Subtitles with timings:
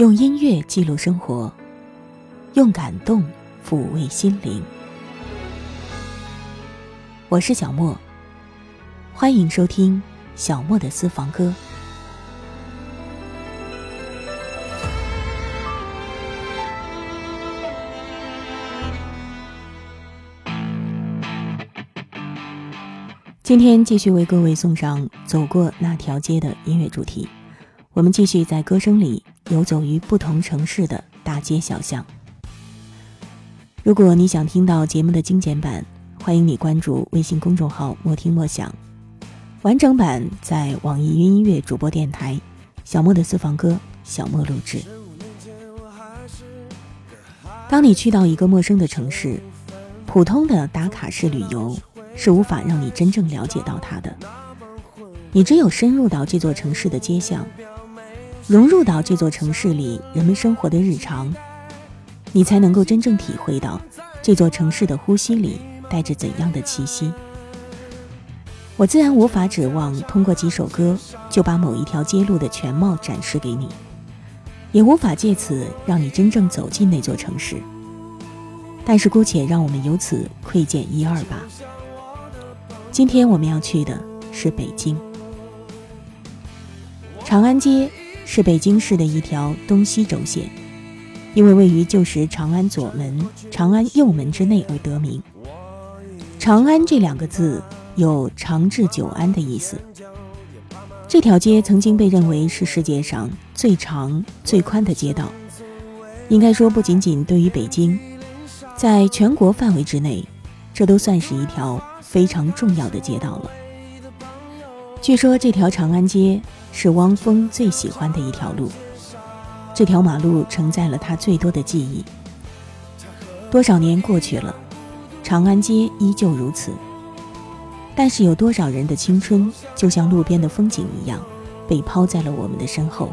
[0.00, 1.52] 用音乐记录生活，
[2.54, 3.22] 用感动
[3.62, 4.62] 抚慰心灵。
[7.28, 7.94] 我是小莫，
[9.12, 10.02] 欢迎收听
[10.34, 11.52] 小莫的私房歌。
[23.42, 27.28] 今天继续为各位送上《走过那条街》的音乐主题。
[27.92, 32.04] 我们继续在歌声里游走于不同城市的大街小巷。
[33.82, 35.84] 如果你想听到节目的精简版，
[36.22, 38.72] 欢迎你关注微信公众号“莫听莫想”，
[39.62, 42.38] 完整版在网易云音乐主播电台
[42.84, 44.80] “小莫的私房歌”小莫录制。
[47.68, 49.40] 当你去到一个陌生的城市，
[50.06, 51.76] 普通的打卡式旅游
[52.16, 54.14] 是无法让你真正了解到它的。
[55.32, 57.46] 你只有深入到这座城市的街巷。
[58.50, 61.32] 融入到这座城市里人们生活的日常，
[62.32, 63.80] 你才能够真正体会到
[64.20, 67.12] 这座城市的呼吸里带着怎样的气息。
[68.76, 70.98] 我自然无法指望通过几首歌
[71.30, 73.68] 就把某一条街路的全貌展示给你，
[74.72, 77.54] 也无法借此让你真正走进那座城市。
[78.84, 81.40] 但是姑且让我们由此窥见一二吧。
[82.90, 83.96] 今天我们要去的
[84.32, 84.98] 是北京，
[87.24, 87.88] 长安街。
[88.32, 90.48] 是北京市的一条东西轴线，
[91.34, 95.20] 因为位于旧时长安左门、长安右门之内而得名。
[96.38, 97.60] 长安这两个字
[97.96, 99.76] 有长治久安的意思。
[101.08, 105.28] 这条街曾经被认为是世界上最长、最宽的街道。
[106.28, 107.98] 应该说，不仅仅对于北京，
[108.76, 110.24] 在全国范围之内，
[110.72, 113.50] 这都算是一条非常重要的街道了。
[115.02, 116.40] 据说这条长安街。
[116.72, 118.70] 是汪峰最喜欢的一条路，
[119.74, 122.04] 这条马路承载了他最多的记忆。
[123.50, 124.54] 多少年过去了，
[125.22, 126.72] 长安街依旧如此。
[127.96, 131.20] 但是有多少人的青春，就像路边的风景一样，
[131.68, 133.12] 被抛在了我们的身后。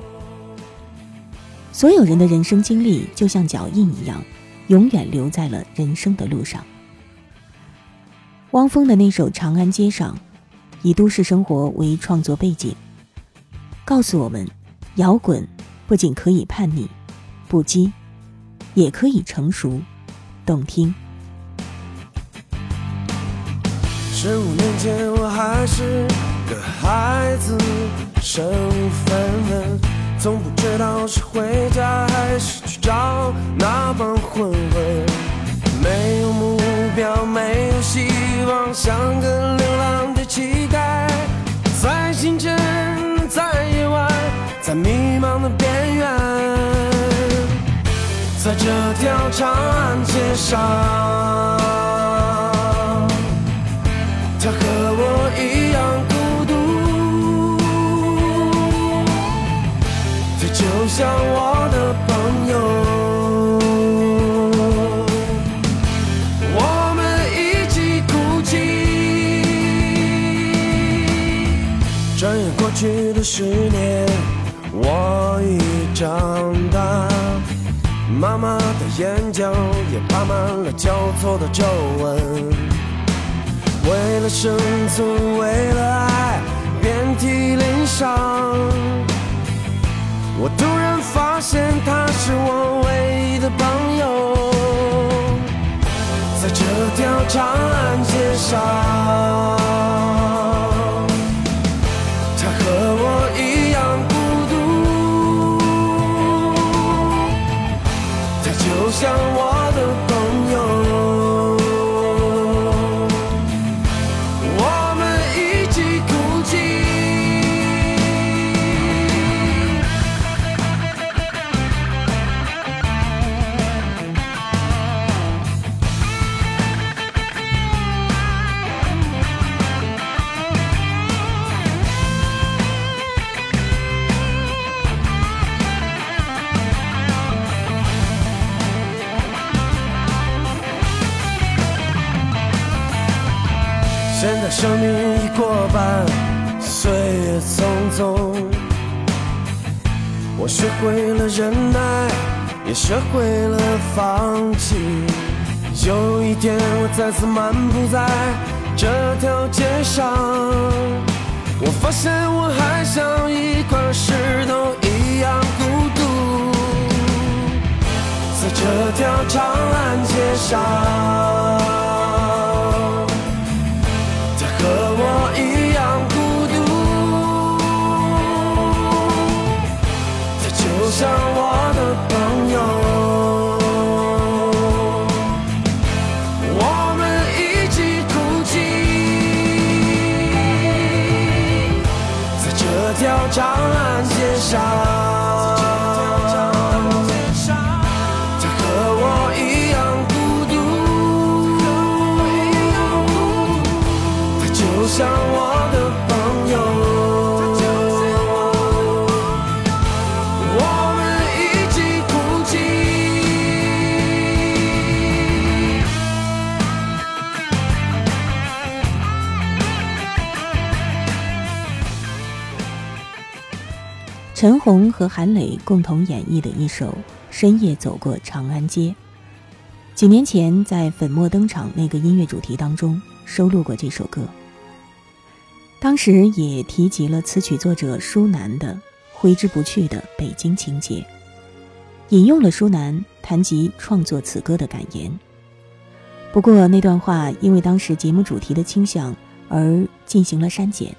[1.74, 4.24] 所有人的人生经历，就像脚印一样，
[4.68, 6.64] 永远留在了人生的路上。
[8.52, 10.16] 汪峰的那首《长安街上》，
[10.84, 12.74] 以都市生活为创作背景。
[13.88, 14.46] 告诉我们，
[14.96, 15.48] 摇滚
[15.88, 16.90] 不仅可以叛逆、
[17.48, 17.90] 不羁，
[18.74, 19.80] 也可以成熟、
[20.46, 20.94] 动听。
[24.12, 26.06] 十五年前，我还是
[26.50, 27.58] 个孩子，
[28.22, 29.18] 身无分
[29.50, 29.80] 文，
[30.20, 35.06] 从不知道是回家还是去找那帮混混。
[35.82, 36.60] 没有目
[36.94, 38.10] 标，没有希
[38.50, 41.10] 望，像个流浪的乞丐，
[41.82, 42.57] 在清晨。
[44.68, 46.06] 在，迷茫的边缘，
[48.44, 48.66] 在这
[49.00, 50.60] 条长安街上，
[54.42, 54.58] 他和
[55.00, 56.14] 我一样孤
[56.44, 56.52] 独，
[60.38, 61.40] 他就像我
[61.72, 62.12] 的朋
[62.52, 62.54] 友。
[66.60, 66.60] 我
[66.94, 67.00] 们
[67.32, 67.40] 一
[67.70, 67.76] 起
[68.12, 68.12] 哭
[68.42, 68.52] 泣。
[72.18, 74.07] 转眼过去的十年，
[75.00, 77.08] 我已长大，
[78.20, 78.64] 妈妈的
[78.98, 79.54] 眼角
[79.92, 81.64] 也爬满了交错的皱
[82.00, 82.06] 纹。
[83.88, 84.58] 为了生
[84.90, 86.42] 存，为了爱，
[86.82, 88.08] 遍体鳞伤。
[90.40, 92.90] 我突然发现，他是我唯
[93.36, 94.52] 一的朋友，
[96.42, 96.66] 在这
[96.96, 98.58] 条长安街上。
[144.20, 146.04] 现在生命已过半，
[146.60, 147.62] 岁月匆
[147.96, 148.34] 匆。
[150.40, 151.80] 我学会了忍耐，
[152.66, 153.60] 也学会了
[153.96, 154.76] 放弃。
[155.86, 158.08] 有一天，我再次漫步在
[158.76, 158.88] 这
[159.20, 160.12] 条街上，
[161.62, 164.14] 我发现我还像一块石
[164.48, 166.02] 头一样孤独。
[168.42, 170.60] 在这条长安街上，
[175.20, 175.80] 我一样
[176.10, 176.16] 孤
[176.54, 176.56] 独，
[180.42, 180.62] 他就
[180.92, 180.98] 像
[181.36, 181.40] 我
[181.74, 182.12] 的朋
[182.54, 182.56] 友，
[186.60, 186.62] 我
[186.98, 187.02] 们
[187.34, 187.76] 一起
[188.08, 188.52] 哭泣，
[192.44, 192.62] 在这
[193.00, 193.76] 条长安
[194.10, 194.97] 街上。
[224.38, 226.90] 陈红和韩磊共同演绎的一首
[227.32, 228.82] 《深夜走过长安街》，
[229.96, 234.22] 几年前在《粉墨登场》那个音乐主题当中收录过这首歌。
[235.80, 238.80] 当时也提及了词曲作者舒楠的
[239.12, 241.04] 挥之不去的北京情节，
[242.10, 245.12] 引用了舒楠谈及创作此歌的感言。
[246.32, 249.16] 不过那段话因为当时节目主题的倾向
[249.50, 250.96] 而进行了删减。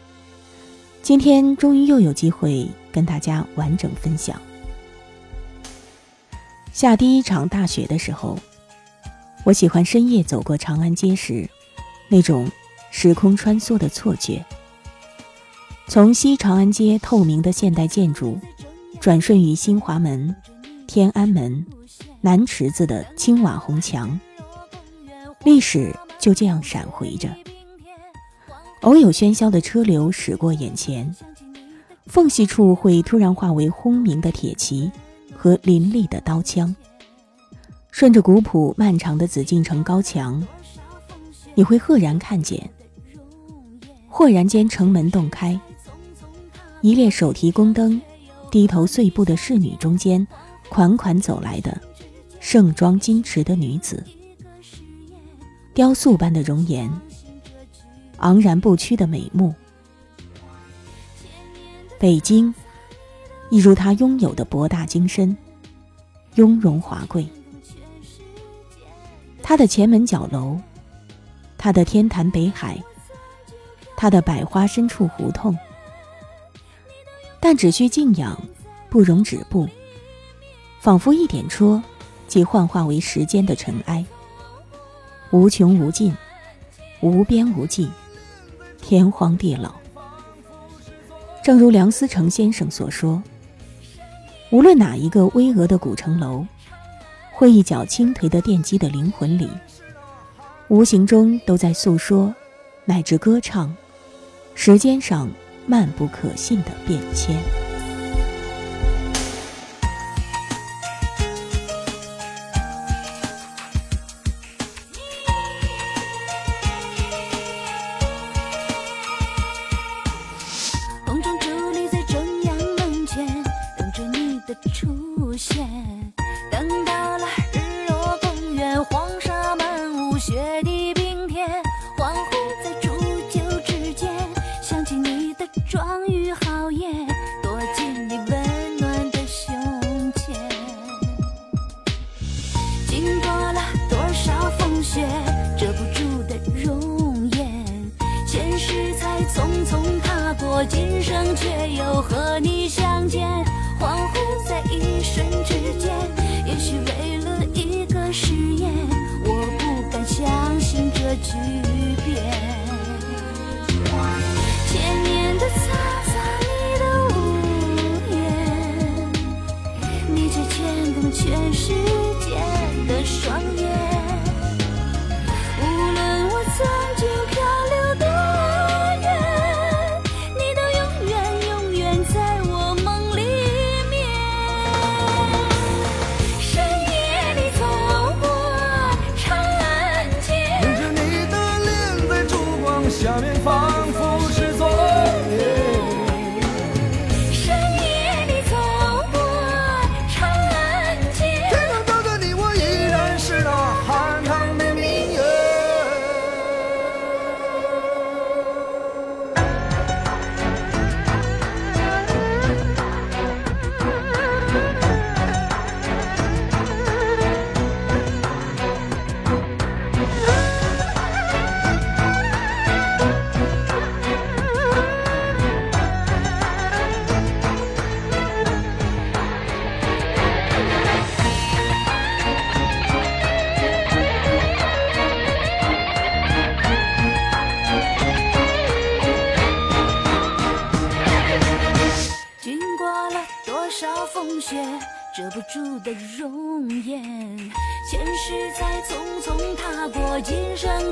[1.08, 4.38] 今天终于又有机会跟大家完整分享。
[6.70, 8.38] 下第一场大雪的时候，
[9.42, 11.48] 我喜欢深夜走过长安街时，
[12.08, 12.46] 那种
[12.90, 14.44] 时空穿梭的错觉。
[15.86, 18.38] 从西长安街透明的现代建筑，
[19.00, 20.36] 转瞬于新华门、
[20.86, 21.64] 天安门、
[22.20, 24.20] 南池子的青瓦红墙，
[25.42, 27.30] 历史就这样闪回着。
[28.82, 31.14] 偶有喧嚣的车流驶过眼前，
[32.06, 34.90] 缝隙处会突然化为轰鸣的铁骑
[35.36, 36.74] 和凌厉的刀枪。
[37.90, 40.40] 顺着古朴漫长的紫禁城高墙，
[41.56, 42.70] 你会赫然看见，
[44.06, 45.58] 豁然间城门洞开，
[46.80, 48.00] 一列手提宫灯、
[48.48, 50.24] 低头碎步的侍女中间，
[50.68, 51.76] 款款走来的
[52.38, 54.04] 盛装矜持的女子，
[55.74, 56.88] 雕塑般的容颜。
[58.18, 59.54] 昂然不屈的美目，
[61.98, 62.52] 北京，
[63.50, 65.36] 一如他拥有的博大精深、
[66.34, 67.26] 雍容华贵。
[69.42, 70.58] 他的前门角楼，
[71.56, 72.76] 他的天坛北海，
[73.96, 75.56] 他的百花深处胡同，
[77.40, 78.36] 但只需静养，
[78.90, 79.68] 不容止步，
[80.80, 81.80] 仿佛一点戳，
[82.26, 84.04] 即幻化为时间的尘埃，
[85.30, 86.12] 无穷无尽，
[87.00, 87.88] 无边无际。
[88.88, 89.74] 天荒地老，
[91.44, 93.22] 正如梁思成先生所说
[94.50, 96.46] ：“无论哪一个巍峨的古城楼，
[97.34, 99.46] 会一脚倾颓的奠基的灵魂里，
[100.68, 102.34] 无形中都在诉说，
[102.86, 103.76] 乃至歌唱，
[104.54, 105.28] 时间上
[105.66, 107.38] 漫不可信的变迁。”
[170.20, 171.72] 你却牵动全世
[172.18, 172.34] 界
[172.88, 174.07] 的双眼。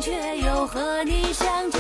[0.01, 1.71] 却又和你相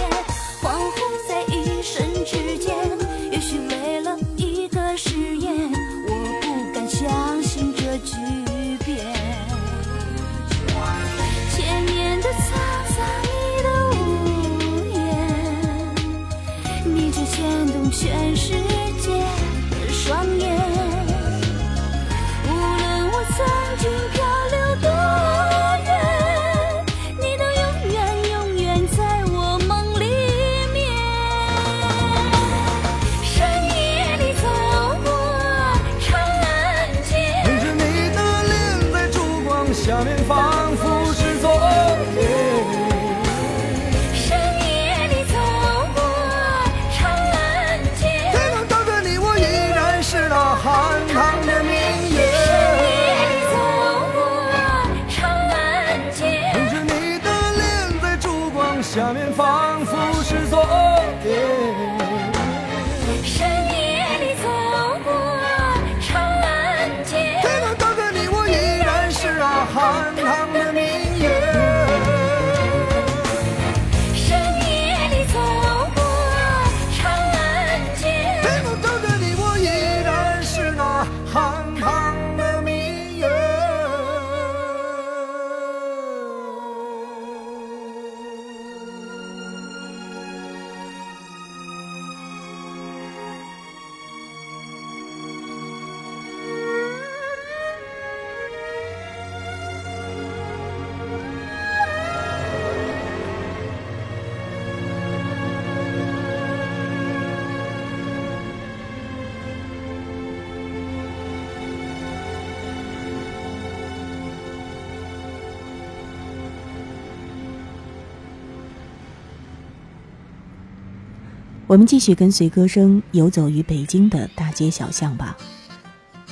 [121.76, 125.36] 我们继续跟随歌声游走于北京的大街小巷吧。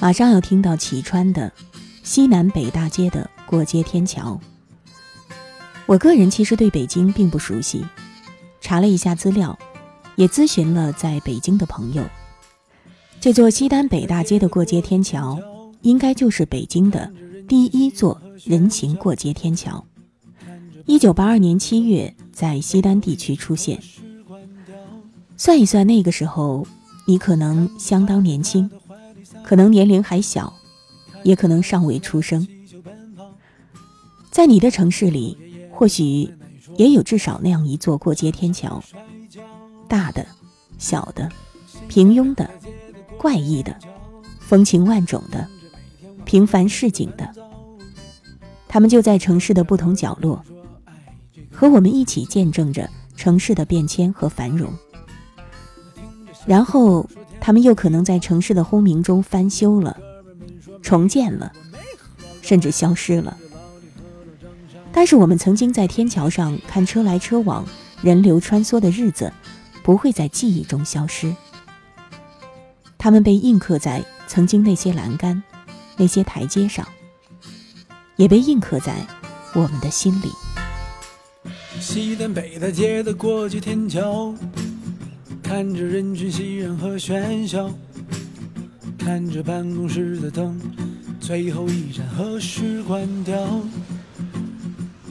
[0.01, 1.53] 马上要听到启川的
[2.03, 4.41] 西南北大街的过街天桥。
[5.85, 7.85] 我个人其实对北京并不熟悉，
[8.63, 9.59] 查了一下资料，
[10.17, 12.03] 也咨询了在北京的朋友。
[13.21, 15.39] 这座西单北大街的过街天桥，
[15.83, 17.13] 应该就是北京的
[17.47, 19.85] 第一座人行过街天桥。
[20.87, 23.79] 一九八二年七月，在西单地区出现。
[25.37, 26.67] 算一算，那个时候
[27.07, 28.71] 你可能相当年轻，
[29.43, 30.53] 可能年龄还小，
[31.23, 32.47] 也可能尚未出生。
[34.31, 35.37] 在你的城市里，
[35.73, 36.29] 或许
[36.77, 38.83] 也有至少那样一座过街天桥，
[39.89, 40.25] 大的、
[40.79, 41.29] 小的、
[41.89, 42.49] 平庸的、
[43.19, 43.77] 怪异的、
[44.41, 45.47] 风情万种的、
[46.25, 47.29] 平凡市井的，
[48.67, 50.43] 他们就在城市的不同角落，
[51.53, 54.73] 和我们一起见证着城市的变迁和繁荣。
[56.47, 57.09] 然后，
[57.41, 59.97] 他们又可能在城市的轰鸣中翻修了、
[60.83, 61.53] 重建了，
[62.43, 63.37] 甚至消失了。
[64.93, 67.67] 但是，我们曾经在天桥上看车来车往、
[68.03, 69.33] 人流穿梭的日子，
[69.83, 71.35] 不会在记忆中消失。
[72.99, 75.43] 他们被印刻在曾经那些栏杆、
[75.97, 76.87] 那些台阶上，
[78.17, 78.95] 也被印刻在
[79.55, 80.31] 我们的心里。
[81.81, 84.33] 西单北大街的过街天桥，
[85.45, 87.71] 看着人群熙攘和喧嚣，
[88.99, 90.59] 看着办公室的灯，
[91.21, 93.37] 最后一盏何时关掉？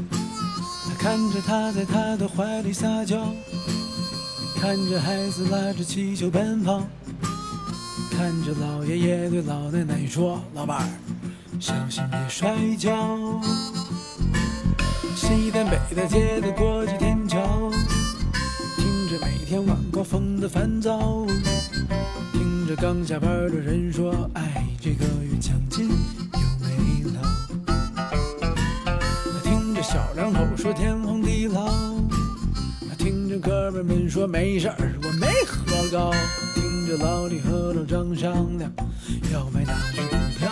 [0.09, 3.31] 他看着他在他的怀里撒娇，
[4.59, 6.83] 看着孩子拉着气球奔跑，
[8.11, 10.89] 看着老爷爷对老奶奶说：“老伴儿，
[11.59, 13.39] 小心别摔跤。”
[15.15, 17.71] 西单北大街的过街天桥，
[19.53, 21.27] 天晚高峰的烦躁，
[22.31, 27.21] 听着刚下班的人说：“哎，这个月奖金又没了。”
[29.45, 31.71] 听着小两口说天荒地老，
[32.97, 36.11] 听着哥们儿们说没事儿，我没喝高，
[36.55, 38.73] 听着老李和老张商量
[39.31, 40.49] 要买哪只股票。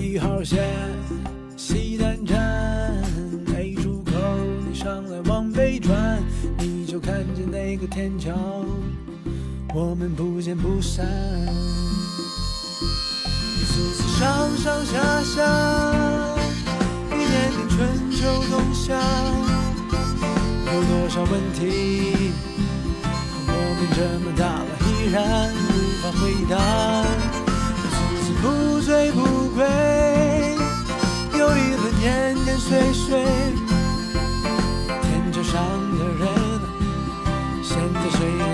[0.00, 0.62] 一号线
[7.82, 8.32] 的天桥，
[9.74, 11.04] 我们不见不散。
[13.58, 15.42] 一次次上上下下，
[17.10, 18.94] 一年年春秋冬夏，
[20.66, 22.30] 有多少问题？
[23.48, 25.66] 我们这么大了，依然无
[26.02, 26.54] 法回答。
[27.82, 29.18] 一次次不醉不
[29.56, 29.60] 归，
[31.36, 33.26] 又一轮年年岁岁。
[38.02, 38.51] 在谁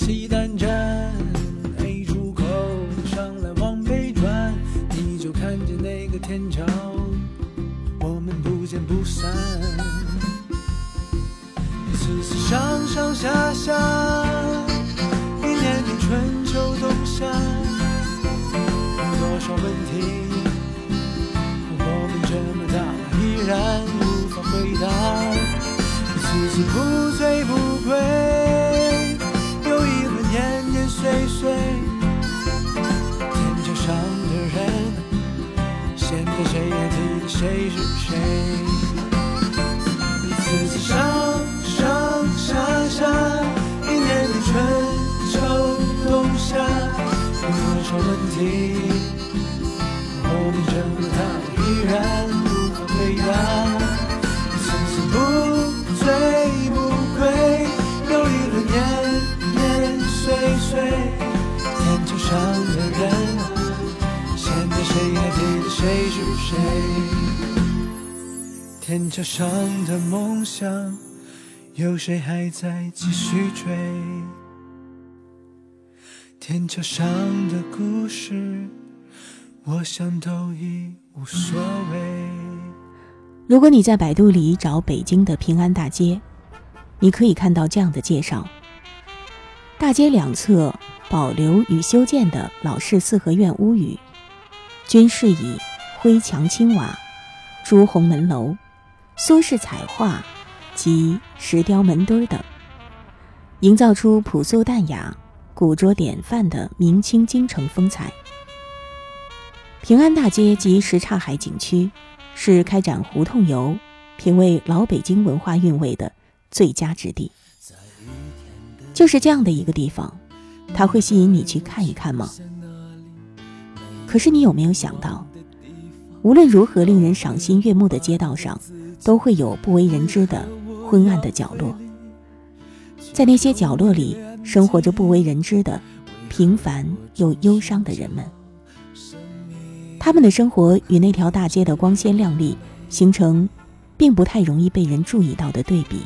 [0.00, 1.12] 西单站
[1.84, 2.44] A 出口
[3.04, 4.54] 上来往北转，
[4.96, 6.64] 你就看见那个天桥，
[8.00, 9.28] 我们不见不散。
[11.90, 13.74] 一次次上上下下，
[15.42, 17.26] 一年年春秋冬夏，
[18.54, 19.92] 有多少问题，
[21.76, 22.78] 我们这么大
[23.18, 24.86] 依然无法回答。
[26.14, 26.76] 一次次不
[27.18, 27.50] 醉不
[27.88, 27.98] 归，
[37.38, 38.16] 谁是谁？
[40.24, 40.98] 一次次上
[41.62, 42.48] 上下
[42.88, 43.06] 下，
[43.84, 44.50] 一年年春
[45.30, 45.38] 秋
[46.08, 48.36] 冬夏，有多少问题，
[50.24, 51.94] 我们这么大了依然
[52.26, 53.67] 无法回答。
[69.18, 70.96] 桥上的梦想，
[71.74, 73.76] 有谁还在继续追？
[76.38, 77.04] 天桥上
[77.48, 78.68] 的故事，
[79.64, 82.28] 我想都已无所谓。
[83.48, 86.20] 如果你在百度里找北京的平安大街，
[87.00, 88.46] 你可以看到这样的介绍：
[89.80, 90.72] 大街两侧
[91.10, 93.98] 保留与修建的老式四合院屋宇，
[94.86, 95.58] 均是以
[95.98, 96.96] 灰墙青瓦、
[97.64, 98.56] 朱红门楼、
[99.20, 100.24] 苏式彩画
[100.76, 102.40] 及石雕门墩等，
[103.60, 105.14] 营造出朴素淡雅、
[105.54, 108.12] 古拙典范的明清京城风采。
[109.82, 111.90] 平安大街及什刹海景区。
[112.40, 113.76] 是开展胡同游、
[114.16, 116.12] 品味老北京文化韵味的
[116.52, 117.32] 最佳之地。
[118.94, 120.16] 就是这样的一个地方，
[120.72, 122.30] 它会吸引你去看一看吗？
[124.06, 125.26] 可是你有没有想到，
[126.22, 128.60] 无论如何令人赏心悦目的街道上，
[129.04, 130.46] 都会有不为人知的
[130.88, 131.76] 昏暗的角落。
[133.12, 135.80] 在那些角落里，生活着不为人知的
[136.28, 138.24] 平凡又忧伤的人们。
[139.98, 142.56] 他们的生活与那条大街的光鲜亮丽
[142.88, 143.48] 形成，
[143.96, 146.02] 并不太容易被人注意到的对比。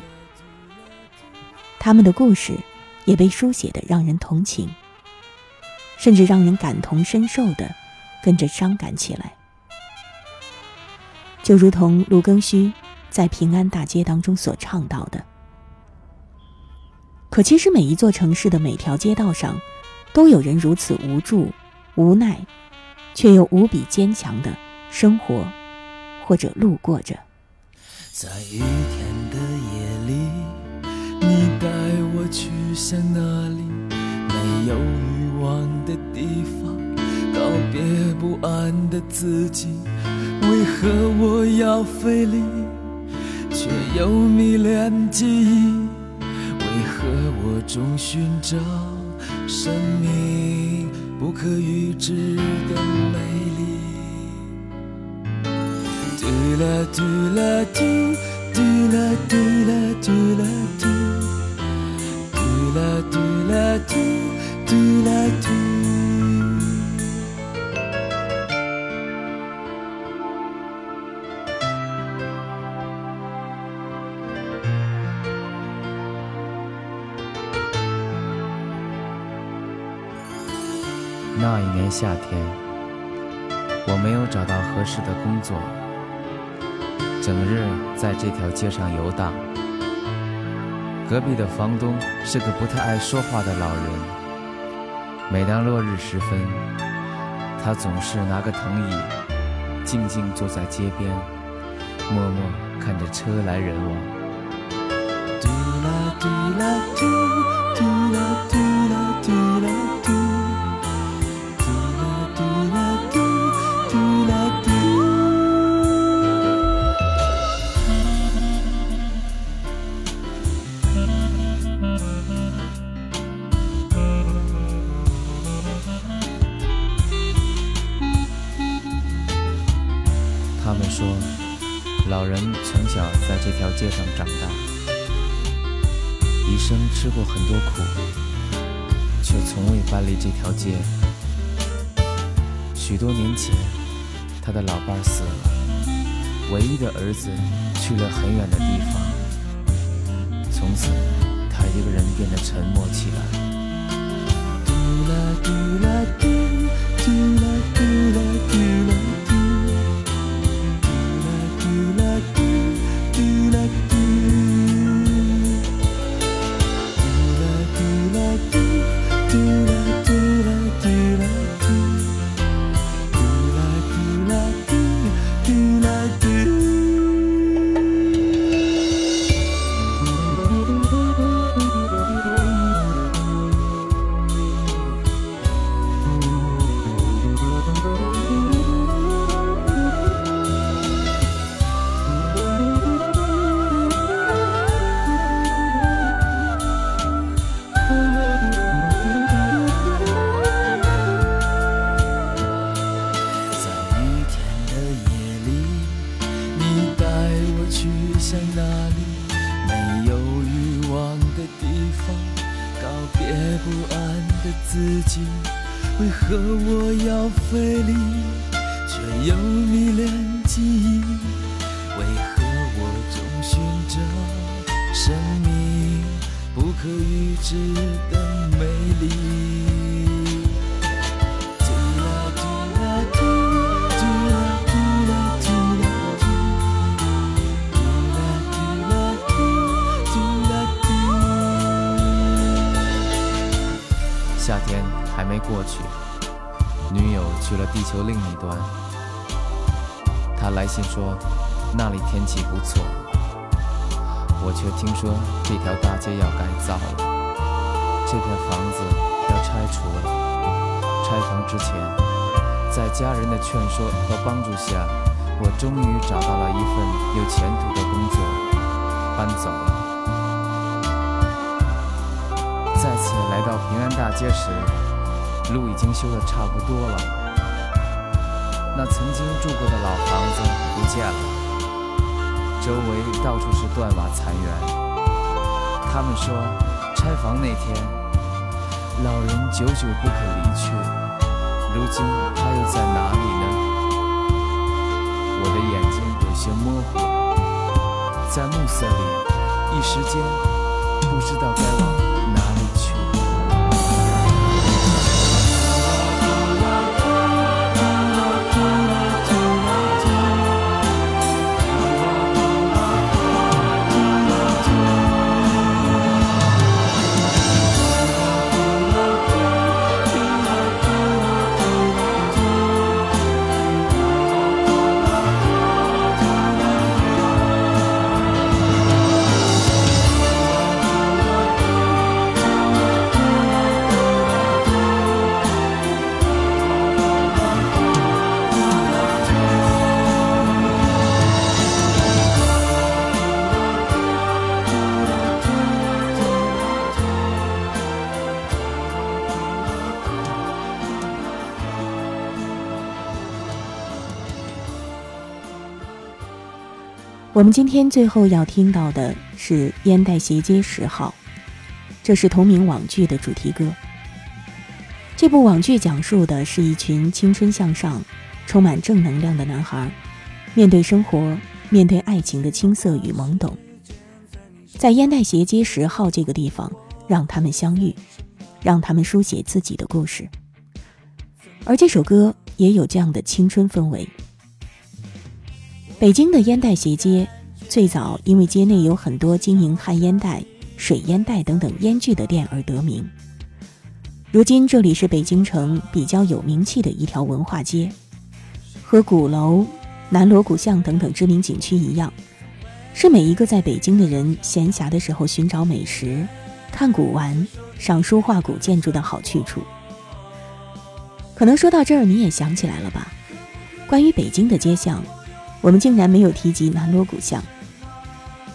[1.79, 2.53] 他们的故事
[3.05, 4.69] 也被书写的让人同情，
[5.97, 7.69] 甚至让人感同身受的
[8.23, 9.33] 跟着伤感起来。
[11.43, 12.73] 就如同陆庚戌
[13.11, 15.23] 在《平安大街》当中所唱到的。
[17.29, 19.59] 可其实每一座城市的每条街道上，
[20.13, 21.51] 都有人如此无助、
[21.93, 22.43] 无奈。
[23.15, 24.51] 却又无比坚强的
[24.89, 25.45] 生活，
[26.25, 27.15] 或者路过着。
[28.11, 30.13] 在雨天的夜里，
[31.19, 31.67] 你带
[32.15, 33.61] 我去向那里
[34.27, 34.33] 没
[34.67, 36.75] 有欲望的地方，
[37.35, 37.39] 告
[37.71, 37.79] 别
[38.15, 39.67] 不安的自己。
[40.53, 42.43] 为何我要费力，
[43.49, 45.87] 却又迷恋记忆？
[46.59, 47.07] 为何
[47.41, 48.55] 我总寻找
[49.47, 50.87] 生命？
[51.19, 52.79] 不可预知的
[53.11, 53.17] 美
[53.57, 53.61] 丽。
[56.21, 56.27] 嘟
[56.61, 57.01] 啦嘟
[57.35, 57.81] 啦嘟，
[58.53, 58.61] 嘟
[58.93, 59.35] 啦嘟
[59.65, 60.45] 啦嘟啦
[60.77, 60.85] 嘟，
[62.31, 62.37] 嘟
[62.77, 62.79] 啦
[63.11, 63.17] 嘟
[63.51, 63.55] 啦
[63.87, 63.91] 嘟，
[64.67, 64.71] 嘟
[65.03, 65.09] 啦
[65.41, 65.62] 嘟。
[81.35, 82.39] 那一年夏天，
[83.87, 85.57] 我没有找到合适的工作，
[87.21, 87.65] 整日
[87.97, 89.33] 在这条街上游荡。
[91.09, 93.83] 隔壁的房东是个不太爱说话的老人，
[95.31, 96.39] 每当落日时分，
[97.63, 98.95] 他总是拿个藤椅，
[99.83, 101.09] 静静坐在街边，
[102.11, 102.43] 默默
[102.79, 103.97] 看着车来人往。
[105.41, 106.27] 嘟啦嘟
[106.59, 106.61] 啦
[106.95, 107.01] 嘟，
[107.75, 108.17] 嘟啦
[108.49, 108.55] 嘟
[108.93, 109.31] 啦嘟
[109.65, 109.67] 啦
[110.03, 110.07] 嘟，
[133.43, 134.47] 这条街上长大，
[136.49, 137.83] 一生吃过很多苦，
[139.21, 140.77] 却从未搬离这条街。
[142.73, 143.53] 许多年前，
[144.41, 145.29] 他的老伴儿死了，
[146.53, 147.29] 唯一的儿子
[147.81, 149.01] 去了很远的地方，
[150.49, 150.87] 从此
[151.51, 153.19] 他一个人变得沉默起来。
[154.65, 154.71] 嘟
[155.09, 155.51] 啦嘟
[155.83, 156.05] 啦
[245.47, 245.83] 过去，
[246.91, 248.57] 女友去了地球另一端。
[250.39, 251.17] 她来信说，
[251.77, 252.83] 那里天气不错。
[254.45, 255.11] 我却听说
[255.43, 256.97] 这条大街要改造了，
[258.05, 258.83] 这片房子
[259.29, 260.01] 要拆除了。
[261.05, 261.73] 拆房之前，
[262.71, 264.85] 在家人的劝说和帮助下，
[265.39, 266.75] 我终于找到了一份
[267.15, 268.19] 有前途的工作，
[269.17, 269.63] 搬走了。
[272.75, 274.49] 再次来到平安大街时，
[275.51, 276.97] 路已经修得差不多了。
[278.77, 280.41] 那曾经住过的老房子
[280.75, 281.13] 不见了，
[282.61, 284.43] 周围到处是断瓦残垣。
[285.91, 286.33] 他们说，
[286.95, 287.75] 拆房那天，
[289.03, 290.71] 老人久久不肯离去。
[291.75, 292.03] 如今
[292.35, 293.45] 他又在哪里呢？
[295.43, 296.97] 我的眼睛有些模糊，
[298.31, 300.13] 在暮色里，一时间
[301.01, 301.53] 不知道
[357.43, 361.13] 我们今天最后要听到的是烟袋斜街十号，
[362.01, 363.69] 这是同名网剧的主题歌。
[365.17, 368.01] 这部网剧讲述的是一群青春向上、
[368.47, 369.91] 充满正能量的男孩，
[370.53, 371.37] 面对生活、
[371.69, 373.57] 面对爱情的青涩与懵懂，
[374.77, 376.71] 在烟袋斜街十号这个地方
[377.09, 377.93] 让他们相遇，
[378.61, 380.29] 让他们书写自己的故事。
[381.65, 384.07] 而这首歌也有这样的青春氛围。
[385.99, 387.25] 北京的烟袋斜街，
[387.69, 390.43] 最早因为街内有很多经营旱烟袋、
[390.75, 393.07] 水烟袋等等烟具的店而得名。
[394.29, 397.89] 如今这里是北京城比较有名气的一条文化街，
[398.83, 399.65] 和鼓楼、
[400.09, 402.11] 南锣鼓巷等等知名景区一样，
[402.93, 406.27] 是每一个在北京的人闲暇的时候寻找美食、
[406.69, 407.47] 看古玩、
[407.79, 409.61] 赏书画古建筑的好去处。
[411.33, 413.07] 可能说到这儿，你也想起来了吧？
[413.87, 415.01] 关于北京的街巷。
[415.63, 417.41] 我们竟然没有提及南锣鼓巷，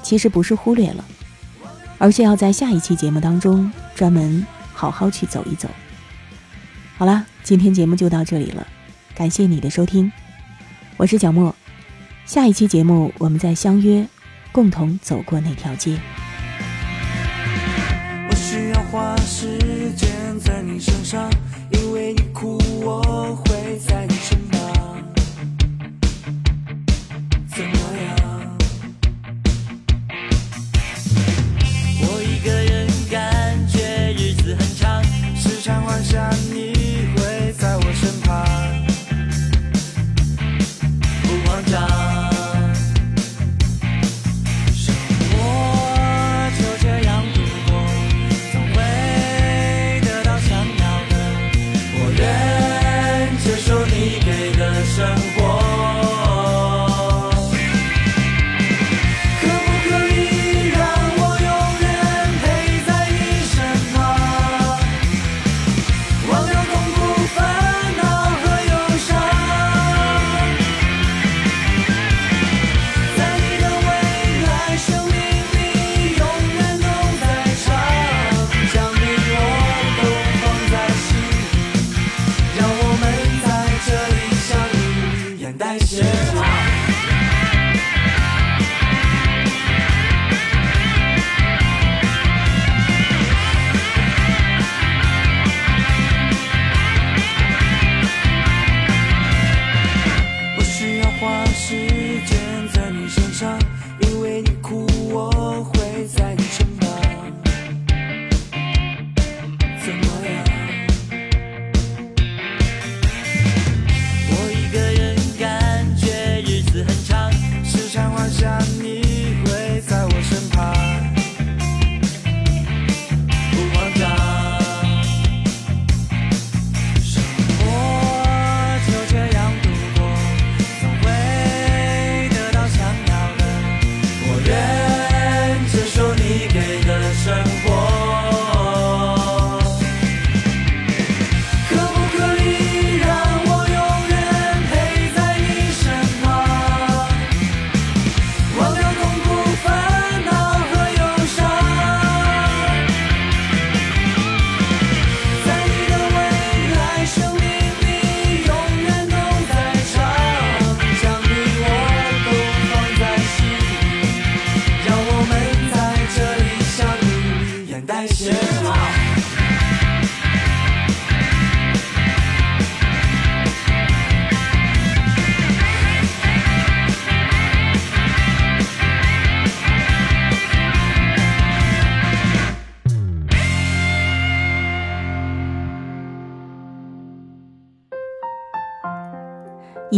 [0.02, 1.02] 其实不是忽略了，
[1.96, 5.70] 而是要在下一期节目当中专门好好去走一走。
[6.98, 8.66] 好啦，今天节目就到这里了，
[9.14, 10.12] 感谢你的收听，
[10.98, 11.54] 我是小莫，
[12.26, 14.06] 下一期节目我们再相约，
[14.52, 15.98] 共同走过那条街。
[18.28, 19.58] 我需要花时
[19.96, 21.30] 间在你身上，
[21.70, 24.04] 因为你哭，我会在